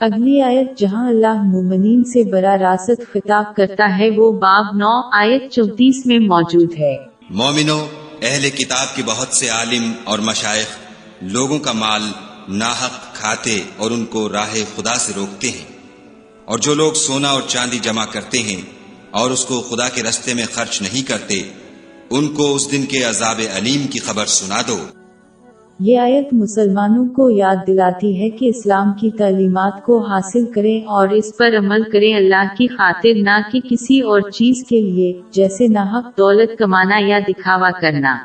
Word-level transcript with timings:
اگلی 0.00 0.40
آیت 0.40 0.78
جہاں 0.78 1.08
اللہ 1.08 1.42
مومنین 1.42 2.04
سے 2.04 2.24
برا 2.30 2.56
راست 2.58 3.00
خطاب 3.12 3.56
کرتا 3.56 3.98
ہے، 3.98 4.10
وہ 4.16 4.32
باب 4.32 4.64
نو، 4.76 5.00
آیت 5.12 5.52
چونتیس 5.52 6.06
میں 6.06 6.18
موجود 6.18 6.74
ہے۔ 6.78 6.96
مومنو، 7.30 7.86
اہل 8.22 8.50
کتاب 8.50 8.96
کے 8.96 9.02
بہت 9.06 9.28
سے 9.28 9.48
عالم 9.48 9.92
اور 10.04 10.18
مشائق 10.18 10.66
لوگوں 11.22 11.58
کا 11.58 11.72
مال 11.72 12.02
ناحق 12.48 13.14
کھاتے 13.14 13.60
اور 13.76 13.90
ان 13.90 14.04
کو 14.04 14.28
راہ 14.32 14.54
خدا 14.76 14.94
سے 14.94 15.12
روکتے 15.16 15.50
ہیں۔ 15.50 15.64
اور 16.44 16.58
جو 16.58 16.74
لوگ 16.74 16.92
سونا 16.92 17.28
اور 17.28 17.42
چاندی 17.46 17.78
جمع 17.78 18.04
کرتے 18.04 18.38
ہیں 18.38 18.62
اور 19.10 19.30
اس 19.30 19.44
کو 19.44 19.60
خدا 19.60 19.88
کے 19.88 20.02
رستے 20.02 20.34
میں 20.34 20.46
خرچ 20.52 20.82
نہیں 20.82 21.08
کرتے، 21.08 21.42
ان 22.10 22.28
کو 22.28 22.54
اس 22.54 22.72
دن 22.72 22.86
کے 22.86 23.02
عذاب 23.02 23.40
علیم 23.56 23.86
کی 23.86 23.98
خبر 23.98 24.26
سنا 24.26 24.62
دو۔ 24.68 24.78
یہ 25.80 25.98
آیت 25.98 26.28
مسلمانوں 26.32 27.06
کو 27.08 27.30
یاد 27.30 27.56
دلاتی 27.66 28.22
ہے 28.22 28.30
کہ 28.30 28.46
اسلام 28.46 28.92
کی 28.92 29.10
تعلیمات 29.10 29.82
کو 29.82 29.98
حاصل 29.98 30.44
کریں 30.52 30.84
اور 30.84 31.08
اس 31.08 31.36
پر 31.36 31.54
عمل 31.58 31.82
کریں 31.82 32.14
اللہ 32.14 32.44
کی 32.58 32.66
خاطر، 32.66 33.10
نہ 33.16 33.50
کہ 33.52 33.60
کسی 33.70 34.00
اور 34.00 34.20
چیز 34.20 34.64
کے 34.68 34.80
لیے، 34.80 35.20
جیسے 35.30 35.68
ناحق 35.68 36.18
دولت 36.18 36.58
کمانا 36.58 36.98
یا 36.98 37.18
دکھاوا 37.28 37.70
کرنا۔ 37.80 38.16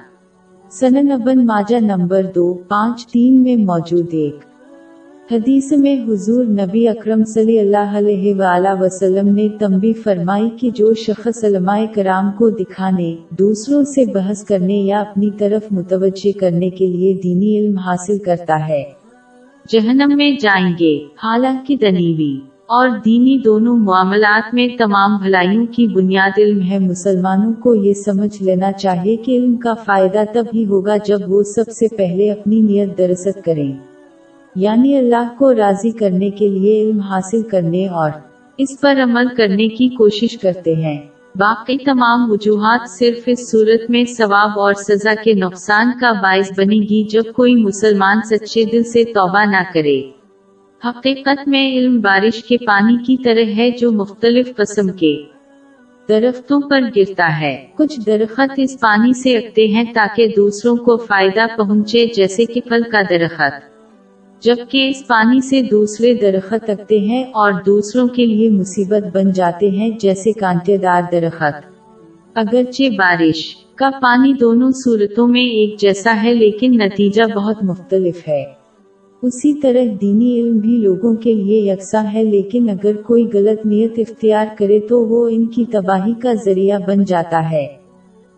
سنن 0.70 1.12
ابن 1.12 1.45
ماجہ 1.45 1.76
نمبر 1.76 2.23
دو، 2.36 2.54
پانچ، 2.54 3.08
تین 3.08 3.44
میں 3.44 3.56
موجود 3.56 4.08
ایک۔ 4.12 4.51
حدیث 5.31 5.71
میں 5.71 5.95
حضور 6.08 6.45
نبی 6.45 6.88
اکرم 6.88 7.23
صلی 7.23 7.59
اللہ 7.59 7.98
علیہ 7.98 8.35
وآلہ 8.35 8.81
وسلم 8.81 9.35
نے 9.35 9.48
تنبی 9.49 9.94
فرمائی 9.94 10.49
کہ 10.59 10.70
جو 10.70 10.94
شخص 10.94 11.44
علماء 11.44 11.80
کرام 11.95 12.31
کو 12.31 12.49
دکھانے، 12.49 13.16
دوسروں 13.30 13.84
سے 13.84 14.05
بحث 14.05 14.44
کرنے 14.44 14.73
یا 14.73 15.02
اپنی 15.02 15.30
طرف 15.38 15.72
متوجہ 15.72 16.39
کرنے 16.39 16.70
کے 16.70 16.88
لیے 16.88 17.13
دینی 17.13 17.59
علم 17.59 17.77
حاصل 17.77 18.17
کرتا 18.17 18.67
ہے۔ 18.67 18.84
جہنم 19.69 20.17
میں 20.17 20.31
جائیں 20.41 20.73
گے، 20.80 20.97
حالانکہ 21.23 21.75
دنیوی 21.75 22.39
اور 22.67 22.89
دینی 22.89 23.38
دونوں 23.38 23.78
معاملات 23.78 24.53
میں 24.53 24.67
تمام 24.78 25.17
بھلائیوں 25.23 25.66
کی 25.72 25.88
بنیاد 25.88 26.39
علم 26.39 26.61
ہے۔ 26.61 26.80
مسلمانوں 26.80 27.53
کو 27.53 27.75
یہ 27.75 27.94
سمجھ 27.94 28.44
لینا 28.44 28.72
چاہیے 28.72 29.16
کہ 29.16 29.31
علم 29.31 29.56
کا 29.56 29.73
فائدہ 29.73 30.23
تب 30.34 30.44
ہی 30.53 30.66
ہوگا 30.66 30.97
جب 31.06 31.19
وہ 31.28 31.44
سب 31.44 31.72
سے 31.72 31.95
پہلے 31.95 32.31
اپنی 32.31 32.59
نیت 32.59 32.97
درست 32.97 33.45
کریں۔ 33.45 33.91
یعنی 34.55 34.97
اللہ 34.97 35.33
کو 35.38 35.55
راضی 35.55 35.91
کرنے 35.91 36.30
کے 36.30 36.49
لیے 36.49 36.81
علم 36.81 36.99
حاصل 36.99 37.41
کرنے 37.41 37.88
اور 37.88 38.11
اس 38.57 38.81
پر 38.81 38.99
عمل 39.03 39.27
کرنے 39.35 39.67
کی 39.67 39.89
کوشش 39.89 40.38
کرتے 40.38 40.75
ہیں۔ 40.75 40.97
باقی 41.35 41.77
تمام 41.77 42.31
وجوہات 42.31 42.89
صرف 42.89 43.23
اس 43.25 43.52
صورت 43.52 43.89
میں 43.89 44.03
ثواب 44.03 44.59
اور 44.59 44.73
سزا 44.73 45.13
کے 45.23 45.33
نقصان 45.33 45.91
کا 46.02 46.11
باعث 46.11 46.52
بنے 46.57 46.75
گی 46.75 47.03
جب 47.03 47.22
کوئی 47.35 47.55
مسلمان 47.55 48.17
سچے 48.22 48.63
دل 48.63 48.83
سے 48.83 49.03
توبہ 49.03 49.45
نہ 49.45 49.63
کرے۔ 49.73 50.02
حقیقت 50.85 51.47
میں 51.47 51.72
علم 51.72 51.99
بارش 51.99 52.44
کے 52.44 52.57
پانی 52.66 52.97
کی 53.03 53.23
طرح 53.23 53.57
ہے 53.57 53.69
جو 53.72 53.91
مختلف 53.91 54.55
قسم 54.55 54.89
کے 54.89 55.22
درختوں 56.09 56.61
پر 56.69 56.81
گرتا 56.95 57.41
ہے۔ 57.41 57.67
کچھ 57.77 57.99
درخت 58.05 58.52
اس 58.57 58.79
پانی 58.79 59.13
سے 59.13 59.38
اگتے 59.38 59.67
ہیں 59.67 59.83
تاکہ 59.94 60.33
دوسروں 60.35 60.75
کو 60.75 60.97
فائدہ 60.97 61.45
پہنچے، 61.57 62.05
جیسے 62.16 62.45
کہ 62.45 62.61
پھل 62.61 62.81
کا 62.91 63.02
درخت۔ 63.09 63.70
جبکہ 64.44 64.89
اس 64.89 65.08
پانی 65.08 65.42
سے 65.42 65.61
دوسرے 65.61 66.14
درخت 66.14 66.70
اگتے 66.70 67.00
ہیں 67.00 67.23
اور 67.23 67.52
دوسروں 67.66 68.08
کے 68.08 68.25
لیے 68.25 68.50
مصیبت 68.50 69.16
بن 69.16 69.31
جاتے 69.31 69.70
ہیں، 69.70 69.89
جیسے 70.00 70.31
کانٹے 70.31 70.78
دار 70.78 71.02
درخت۔ 71.11 71.72
اگرچہ 72.36 72.84
بارش 72.97 73.56
کا 73.75 73.89
پانی 74.02 74.34
دونوں 74.34 74.72
صورتوں 74.72 75.28
میں 75.28 75.42
ایک 75.42 75.80
جیسا 75.80 76.23
ہے، 76.23 76.34
لیکن 76.34 76.72
نتیجہ 76.72 77.23
بہت 77.36 77.64
مختلف 77.64 78.28
ہے۔ 78.28 78.44
اسی 79.22 79.53
طرح 79.53 79.84
دینی 80.02 80.39
علم 80.39 80.58
بھی 80.58 80.78
لوگوں 80.78 81.16
کے 81.16 81.34
لیے 81.34 81.73
یکساں 81.73 82.03
ہے، 82.14 82.23
لیکن 82.23 82.69
اگر 82.69 82.96
کوئی 82.96 83.28
غلط 83.34 83.66
نیت 83.66 83.94
اختیار 83.97 84.46
کرے 84.58 84.79
تو 84.79 85.06
وہ 85.06 85.29
ان 85.29 85.46
کی 85.46 85.66
تباہی 85.66 86.13
کا 86.13 86.34
ذریعہ 86.34 86.79
بن 86.88 87.03
جاتا 87.03 87.52
ہے۔ 87.52 87.68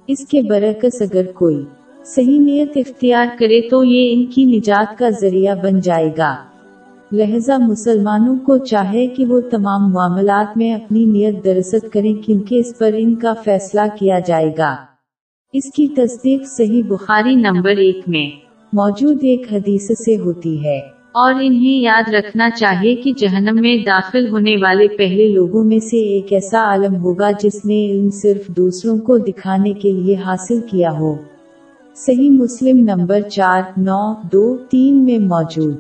اس 0.08 0.28
کے 0.28 0.42
برعکس 0.42 1.02
اگر 1.02 1.32
کوئی 1.32 1.64
صحیح 2.06 2.40
نیت 2.40 2.72
اختیار 2.76 3.26
کرے 3.40 3.62
تو 3.70 3.84
یہ 3.84 4.14
ان 4.14 4.26
کی 4.26 4.46
نجات 4.46 4.98
کا 4.98 5.10
ذریعہ 5.10 5.56
بن 5.56 5.80
جائے 5.80 6.10
گا۔ 6.18 6.36
لہذا 7.12 7.58
مسلمانوں 7.58 8.36
کو 8.46 8.58
چاہے 8.58 9.08
کہ 9.08 9.26
وہ 9.26 9.42
تمام 9.42 9.92
معاملات 9.92 10.58
میں 10.58 10.74
اپنی 10.74 11.06
نیت 11.06 11.46
درست 11.46 11.94
کریں 11.94 12.14
کیونکہ 12.16 12.56
اس 12.56 12.78
پر 12.78 12.92
ان 12.98 13.16
کا 13.16 13.34
فیصلہ 13.34 13.82
کیا 14.00 14.20
جائے 14.20 14.52
گا۔ 14.58 14.76
اس 15.54 15.72
کی 15.72 15.88
تصدیق 15.88 16.48
صحیح 16.48 16.84
بخاری 16.88 17.36
نمبر 17.36 17.70
ایک 17.70 18.00
میں 18.08 18.30
موجود 18.74 19.18
ایک 19.22 19.54
حدیث 19.54 19.92
سے 20.06 20.18
ہوتی 20.18 20.66
ہے۔ 20.66 20.80
اور 21.12 21.34
انہیں 21.34 21.82
یاد 21.82 22.14
رکھنا 22.14 22.50
چاہیے 22.50 22.96
کہ 22.96 23.14
جہنم 23.18 23.62
میں 23.62 23.78
داخل 23.78 24.30
ہونے 24.30 24.56
والے 24.62 24.88
پہلے 24.88 25.28
لوگوں 25.28 25.64
میں 25.64 25.80
سے 25.80 25.98
ایک 25.98 26.34
ایسا 26.34 26.64
عالم 26.64 26.96
ہوگا 26.96 27.32
جس 27.32 27.66
نے 27.66 27.92
علم 27.92 28.10
صرف 28.10 28.48
دوسروں 28.48 28.98
کو 28.98 29.18
دکھانے 29.18 29.74
کے 29.74 29.92
لیے 29.92 30.16
حاصل 30.16 30.60
کیا 30.72 30.92
ہو۔ 30.92 31.33
صحیح 31.96 32.30
مسلم 32.30 32.78
نمبر 32.78 33.22
چار، 33.22 33.62
نو، 33.78 34.14
دو، 34.32 34.58
تین 34.58 35.06
میں 35.06 35.18
موجود۔ 35.18 35.78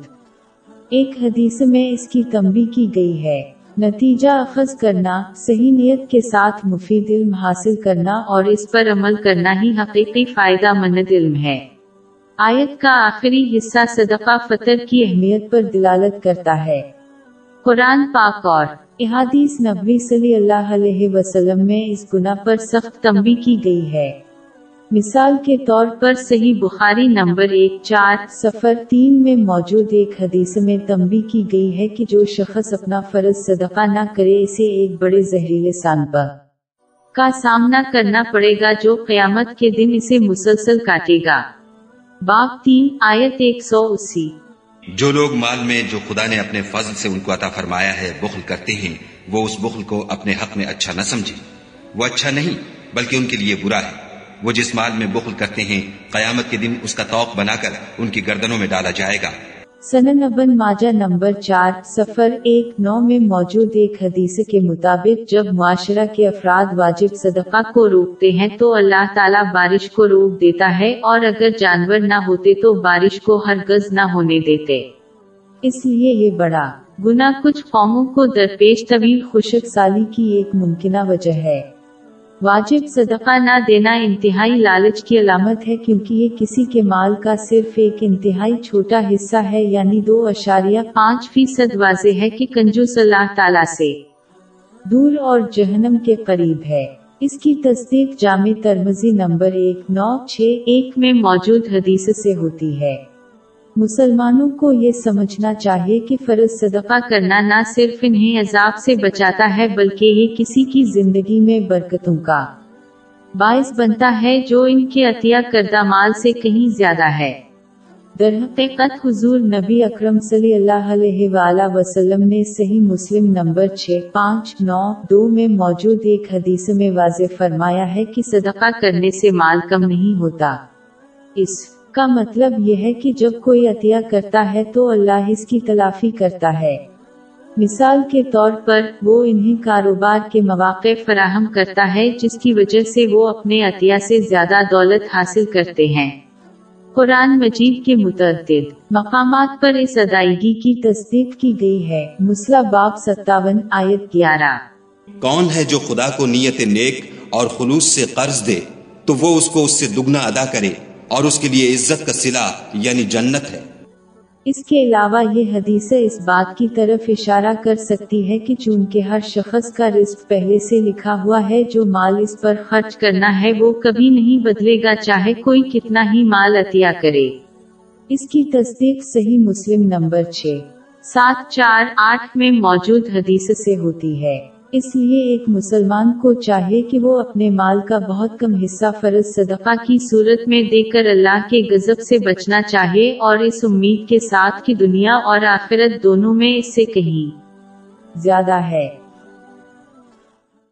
ایک 0.89 1.09
حدیث 1.21 1.61
میں 1.61 1.89
اس 1.89 2.07
کی 2.07 2.23
تمبی 2.23 2.65
کی 2.65 2.87
گئی 2.95 3.23
ہے۔ 3.23 3.43
نتیجہ 3.77 4.29
اخذ 4.29 4.75
کرنا، 4.75 5.23
صحیح 5.35 5.71
نیت 5.71 6.09
کے 6.09 6.21
ساتھ 6.21 6.65
مفید 6.65 7.05
علم 7.09 7.33
حاصل 7.33 7.75
کرنا 7.75 8.13
اور 8.13 8.43
اس 8.43 8.71
پر 8.71 8.87
عمل 8.91 9.15
کرنا 9.15 9.53
ہی 9.61 9.71
حقیقی 9.71 10.25
فائدہ 10.25 10.73
مند 10.73 11.11
علم 11.11 11.35
ہے۔ 11.35 11.67
آیت 12.37 12.81
کا 12.81 13.07
آخری 13.07 13.57
حصہ 13.57 13.79
صدقہ 13.95 14.37
فطر 14.49 14.75
کی 14.89 15.03
اہمیت 15.03 15.51
پر 15.51 15.61
دلالت 15.61 16.23
کرتا 16.23 16.65
ہے۔ 16.65 16.81
قرآن 17.63 17.99
پاک 18.13 18.45
اور 18.45 18.65
احادیث 18.99 19.61
نبوی 19.61 19.97
صلی 19.97 20.35
اللہ 20.35 20.73
علیہ 20.73 21.09
وسلم 21.13 21.65
میں 21.65 21.91
اس 21.91 22.13
گناہ 22.13 22.35
پر 22.45 22.55
سخت 22.55 23.03
تمبی 23.03 23.35
کی 23.35 23.57
گئی 23.65 23.93
ہے۔ 23.93 24.32
مثال 24.91 25.35
کے 25.45 25.57
طور 25.57 25.87
پر 25.99 26.13
صحیح 26.13 26.53
بخاری 26.59 27.07
نمبر 27.07 27.43
ایک، 27.43 27.73
چار 27.83 28.15
سفر 28.29 28.73
تین 28.89 29.23
میں 29.23 29.35
موجود 29.35 29.87
ایک 29.91 30.09
حدیث 30.21 30.57
میں 30.57 30.77
تمبی 30.77 31.21
کی 31.21 31.43
گئی 31.51 31.77
ہے 31.77 31.87
کہ 31.87 32.05
جو 32.09 32.25
شخص 32.25 32.73
اپنا 32.73 33.01
فرض 33.01 33.45
صدقہ 33.45 33.79
نہ 33.79 33.99
کرے، 34.15 34.43
اسے 34.43 34.63
ایک 34.63 35.01
بڑے 35.01 35.21
زہریلے 35.21 35.71
سانپا 35.71 36.27
کا 37.11 37.29
سامنا 37.41 37.83
کرنا 37.93 38.23
پڑے 38.33 38.53
گا 38.61 38.71
جو 38.83 38.95
قیامت 39.07 39.47
کے 39.57 39.69
دن 39.69 39.91
اسے 39.93 40.19
مسلسل 40.19 40.77
کاٹے 40.79 41.17
گا۔ 41.25 41.41
باغ 42.21 42.47
تین، 42.65 42.97
آیت 43.01 43.33
ایک 43.33 43.63
سو 43.63 43.93
اسی۔ 43.93 44.29
جو 44.87 45.11
لوگ 45.11 45.35
مال 45.35 45.65
میں، 45.65 45.81
جو 45.91 45.99
خدا 46.07 46.27
نے 46.27 46.39
اپنے 46.39 46.61
فضل 46.61 46.93
سے 46.95 47.07
ان 47.07 47.19
کو 47.19 47.33
عطا 47.33 47.49
فرمایا 47.49 48.01
ہے، 48.01 48.13
بخل 48.21 48.41
کرتے 48.45 48.73
ہیں، 48.73 48.95
وہ 49.31 49.45
اس 49.45 49.57
بخل 49.59 49.83
کو 49.83 50.05
اپنے 50.09 50.31
حق 50.31 50.57
میں 50.57 50.65
اچھا 50.65 50.93
نہ 50.95 51.01
سمجھے۔ 51.01 51.35
وہ 51.95 52.05
اچھا 52.05 52.29
نہیں، 52.31 52.57
بلکہ 52.95 53.15
ان 53.15 53.25
کے 53.25 53.37
لیے 53.37 53.55
برا 53.63 53.79
ہے۔ 53.79 54.02
وہ 54.43 54.51
جس 54.51 54.75
مال 54.75 54.91
میں 54.97 55.07
بخل 55.07 55.31
کرتے 55.37 55.61
ہیں، 55.61 55.81
قیامت 56.11 56.51
کے 56.51 56.57
دن 56.57 56.73
اس 56.83 56.95
کا 56.95 57.03
توق 57.03 57.37
بنا 57.37 57.55
کر 57.55 57.69
ان 57.97 58.07
کی 58.07 58.27
گردنوں 58.27 58.57
میں 58.57 58.67
ڈالا 58.67 58.91
جائے 58.91 59.17
گا۔ 59.23 59.29
سنن 59.81 60.23
ابن 60.23 60.57
ماجہ 60.57 60.91
نمبر 60.91 61.31
چار 61.31 61.71
سفر 61.85 62.29
ایک 62.43 62.79
نو 62.79 62.99
میں 62.99 63.19
موجود 63.19 63.69
ایک 63.73 64.03
حدیث 64.03 64.39
کے 64.47 64.59
مطابق 64.59 65.31
جب 65.31 65.53
معاشرہ 65.53 66.05
کے 66.15 66.27
افراد 66.27 66.65
واجب 66.77 67.15
صدقہ 67.15 67.61
کو 67.73 67.89
روکتے 67.89 68.31
ہیں 68.31 68.47
تو 68.57 68.73
اللہ 68.73 69.05
تعالیٰ 69.15 69.43
بارش 69.53 69.91
کو 69.91 70.07
روک 70.07 70.41
دیتا 70.41 70.79
ہے 70.79 70.91
اور 70.91 71.19
اگر 71.19 71.49
جانور 71.59 71.99
نہ 71.99 72.19
ہوتے 72.27 72.53
تو 72.53 72.73
بارش 72.73 73.21
کو 73.21 73.43
ہرگز 73.47 73.91
نہ 73.91 74.01
ہونے 74.01 74.39
دیتے۔ 74.39 74.89
اس 75.61 75.85
لیے 75.85 76.13
یہ 76.13 76.31
بڑا 76.31 76.71
گناہ 77.05 77.41
کچھ 77.43 77.63
قوموں 77.63 78.05
کو 78.05 78.25
درپیش 78.25 78.85
طویل 78.89 79.21
خشک 79.33 79.67
سالی 79.67 80.05
کی 80.15 80.23
ایک 80.23 80.49
ممکنہ 80.53 80.97
وجہ 81.07 81.31
ہے۔ 81.31 81.72
واجب 82.43 82.87
صدقہ 82.87 83.37
نہ 83.37 83.59
دینا 83.67 83.91
انتہائی 83.93 84.51
لالچ 84.51 85.03
کی 85.03 85.19
علامت 85.19 85.67
ہے 85.67 85.77
کیونکہ 85.77 86.13
یہ 86.13 86.27
کسی 86.39 86.65
کے 86.65 86.81
مال 86.81 87.15
کا 87.15 87.35
صرف 87.35 87.71
ایک 87.75 87.95
انتہائی 88.01 88.57
چھوٹا 88.57 89.01
حصہ 89.13 89.35
ہے 89.51 89.63
یعنی 89.63 90.01
دو 90.01 90.27
اشاریہ 90.27 90.79
پانچ 90.93 91.29
فیصد 91.29 91.75
واضح 91.75 92.07
ہے 92.07 92.29
کہ 92.29 92.45
کنجوس 92.45 92.97
اللہ 92.97 93.25
تعالیٰ 93.35 93.63
سے 93.77 93.99
دور 94.91 95.11
اور 95.21 95.41
جہنم 95.51 95.97
کے 96.05 96.15
قریب 96.15 96.57
ہے۔ 96.69 96.85
اس 97.19 97.39
کی 97.39 97.55
تصدیق 97.55 98.19
جامع 98.19 98.61
ترمزی 98.63 99.11
نمبر 99.11 99.51
ایک، 99.51 99.79
نو، 99.89 100.25
چھ، 100.27 100.41
ایک 100.65 100.97
میں 100.97 101.13
موجود 101.13 101.61
حدیث 101.71 102.05
سے 102.23 102.35
ہوتی 102.35 102.81
ہے۔ 102.81 103.12
مسلمانوں 103.75 104.49
کو 104.49 104.71
یہ 104.71 104.91
سمجھنا 104.91 105.53
چاہیے 105.53 105.99
کہ 105.99 106.15
فرض 106.25 106.59
صدقہ 106.59 106.93
کرنا 107.09 107.41
نہ 107.41 107.61
صرف 107.75 107.99
انہیں 108.01 108.39
عذاب 108.39 108.77
سے 108.77 108.95
بچاتا 108.95 109.57
ہے 109.57 109.67
بلکہ 109.67 110.05
یہ 110.05 110.35
کسی 110.37 110.63
کی 110.63 110.83
زندگی 110.83 111.39
میں 111.39 111.59
برکتوں 111.59 112.17
کا 112.17 112.45
باعث 113.37 113.79
بنتا 113.79 114.19
ہے 114.21 114.41
جو 114.47 114.63
ان 114.63 114.85
کے 114.85 115.05
عطیہ 115.05 115.37
کردہ 115.51 115.83
مال 115.83 116.11
سے 116.13 116.31
کہیں 116.31 116.67
زیادہ 116.67 117.11
ہے۔ 117.19 117.41
درحقیقت 118.19 119.05
حضور 119.05 119.39
نبی 119.39 119.83
اکرم 119.83 120.19
صلی 120.19 120.53
اللہ 120.53 120.93
علیہ 120.93 121.29
وآلہ 121.29 121.63
وسلم 121.73 122.27
نے 122.27 122.43
صحیح 122.43 122.81
مسلم 122.81 123.25
نمبر 123.25 123.67
چھ، 123.67 123.99
پانچ، 124.13 124.55
نو، 124.59 124.93
دو 125.09 125.27
میں 125.27 125.47
موجود 125.47 125.99
ایک 126.03 126.33
حدیث 126.33 126.69
میں 126.69 126.91
واضح 126.91 127.23
فرمایا 127.37 127.95
ہے 127.95 128.05
کہ 128.05 128.21
صدقہ 128.21 128.65
کرنے 128.81 129.11
سے 129.11 129.31
مال 129.31 129.59
کم 129.69 129.83
نہیں 129.83 130.19
ہوتا۔ 130.19 130.55
اس 131.35 131.82
کا 131.93 132.05
مطلب 132.05 132.53
یہ 132.59 132.75
ہے 132.75 132.93
کہ 132.93 133.11
جب 133.11 133.31
کوئی 133.41 133.67
عطیہ 133.67 133.95
کرتا 134.11 134.53
ہے 134.53 134.63
تو 134.63 134.89
اللہ 134.89 135.29
اس 135.29 135.45
کی 135.45 135.59
تلافی 135.59 136.11
کرتا 136.11 136.61
ہے۔ 136.61 136.77
مثال 137.57 138.01
کے 138.11 138.23
طور 138.23 138.51
پر، 138.65 138.81
وہ 139.01 139.23
انہیں 139.23 139.63
کاروبار 139.63 140.19
کے 140.31 140.41
مواقع 140.41 140.87
فراہم 141.05 141.45
کرتا 141.45 141.95
ہے، 141.95 142.09
جس 142.09 142.39
کی 142.39 142.53
وجہ 142.53 142.79
سے 142.79 143.07
وہ 143.07 143.27
اپنے 143.27 143.63
عطیہ 143.63 143.93
سے 144.07 144.19
زیادہ 144.19 144.55
دولت 144.71 145.15
حاصل 145.15 145.45
کرتے 145.45 145.85
ہیں۔ 145.85 146.19
قرآن 146.93 147.39
مجید 147.39 147.85
کے 147.85 147.95
متعدد 147.95 148.73
مقامات 148.91 149.61
پر 149.61 149.73
اس 149.73 149.97
ادائیگی 149.97 150.53
کی 150.53 150.81
تصدیق 150.81 151.35
کی 151.37 151.53
گئی 151.61 151.89
ہے۔ 151.89 152.07
مسلح 152.19 152.61
باب 152.61 152.91
ستاون، 152.97 153.59
آیت 153.71 154.15
گیارہ۔ 154.15 154.57
کون 155.19 155.47
ہے 155.55 155.63
جو 155.63 155.79
خدا 155.79 156.09
کو 156.09 156.25
نیت 156.25 156.61
نیک 156.61 157.05
اور 157.29 157.47
خلوص 157.47 157.83
سے 157.83 158.05
قرض 158.13 158.47
دے، 158.47 158.59
تو 159.05 159.15
وہ 159.21 159.37
اس 159.37 159.49
کو 159.49 159.63
اس 159.63 159.79
سے 159.79 160.01
دگنا 160.01 160.19
ادا 160.19 160.45
کرے۔ 160.45 160.92
اور 161.07 161.23
اس 161.23 161.39
کے 161.39 161.47
لیے 161.47 161.73
عزت 161.73 162.05
کا 162.05 162.13
صلح 162.13 162.51
یعنی 162.73 163.03
جنت 163.03 163.51
ہے۔ 163.51 163.59
اس 164.45 164.65
کے 164.65 164.83
علاوہ 164.83 165.23
یہ 165.33 165.57
حدیث 165.57 165.93
اس 165.99 166.19
بات 166.19 166.57
کی 166.57 166.67
طرف 166.75 167.05
اشارہ 167.07 167.53
کر 167.63 167.75
سکتی 167.75 168.29
ہے 168.29 168.39
کہ 168.39 168.55
چونکہ 168.55 168.99
ہر 168.99 169.19
شخص 169.27 169.73
کا 169.73 169.89
رزق 169.89 170.27
پہلے 170.27 170.59
سے 170.59 170.81
لکھا 170.81 171.23
ہوا 171.23 171.49
ہے، 171.49 171.63
جو 171.63 171.85
مال 171.85 172.15
اس 172.19 172.41
پر 172.41 172.55
خرچ 172.69 172.97
کرنا 172.97 173.41
ہے، 173.41 173.51
وہ 173.59 173.71
کبھی 173.71 174.09
نہیں 174.09 174.43
بدلے 174.43 174.83
گا، 174.83 174.95
چاہے 174.95 175.33
کوئی 175.33 175.61
کتنا 175.61 176.03
ہی 176.13 176.23
مال 176.23 176.55
عطیہ 176.55 176.87
کرے۔ 177.01 177.29
اس 178.09 178.29
کی 178.29 178.43
تصدیق 178.43 179.03
صحیح 179.03 179.39
مسلم 179.39 179.81
نمبر 179.81 180.23
چھ، 180.23 180.45
سات 181.03 181.51
چار 181.51 181.85
آٹھ 181.97 182.37
میں 182.37 182.51
موجود 182.51 183.07
حدیث 183.13 183.47
سے 183.57 183.75
ہوتی 183.75 184.25
ہے۔ 184.25 184.39
اس 184.73 184.95
لیے 184.95 185.23
ایک 185.23 185.43
مسلمان 185.47 186.19
کو 186.21 186.33
چاہے 186.33 186.81
کہ 186.81 186.99
وہ 186.99 187.19
اپنے 187.19 187.49
مال 187.49 187.81
کا 187.81 187.99
بہت 187.99 188.39
کم 188.39 188.55
حصہ 188.55 188.85
فرض 189.01 189.25
صدقہ 189.35 189.69
کی 189.87 189.97
صورت 189.97 190.47
میں 190.47 190.63
دے 190.63 190.83
کر 190.83 191.05
اللہ 191.05 191.39
کے 191.49 191.61
غضب 191.71 192.01
سے 192.01 192.17
بچنا 192.17 192.61
چاہے 192.61 193.17
اور 193.17 193.37
اس 193.37 193.63
امید 193.63 194.09
کے 194.09 194.19
ساتھ 194.19 194.63
کہ 194.65 194.73
دنیا 194.73 195.15
اور 195.15 195.39
آخرت 195.39 196.03
دونوں 196.03 196.33
میں 196.33 196.57
اس 196.57 196.75
سے 196.75 196.85
کہیں۔ 196.85 197.39
زیادہ 198.15 198.53
ہے۔ 198.53 199.02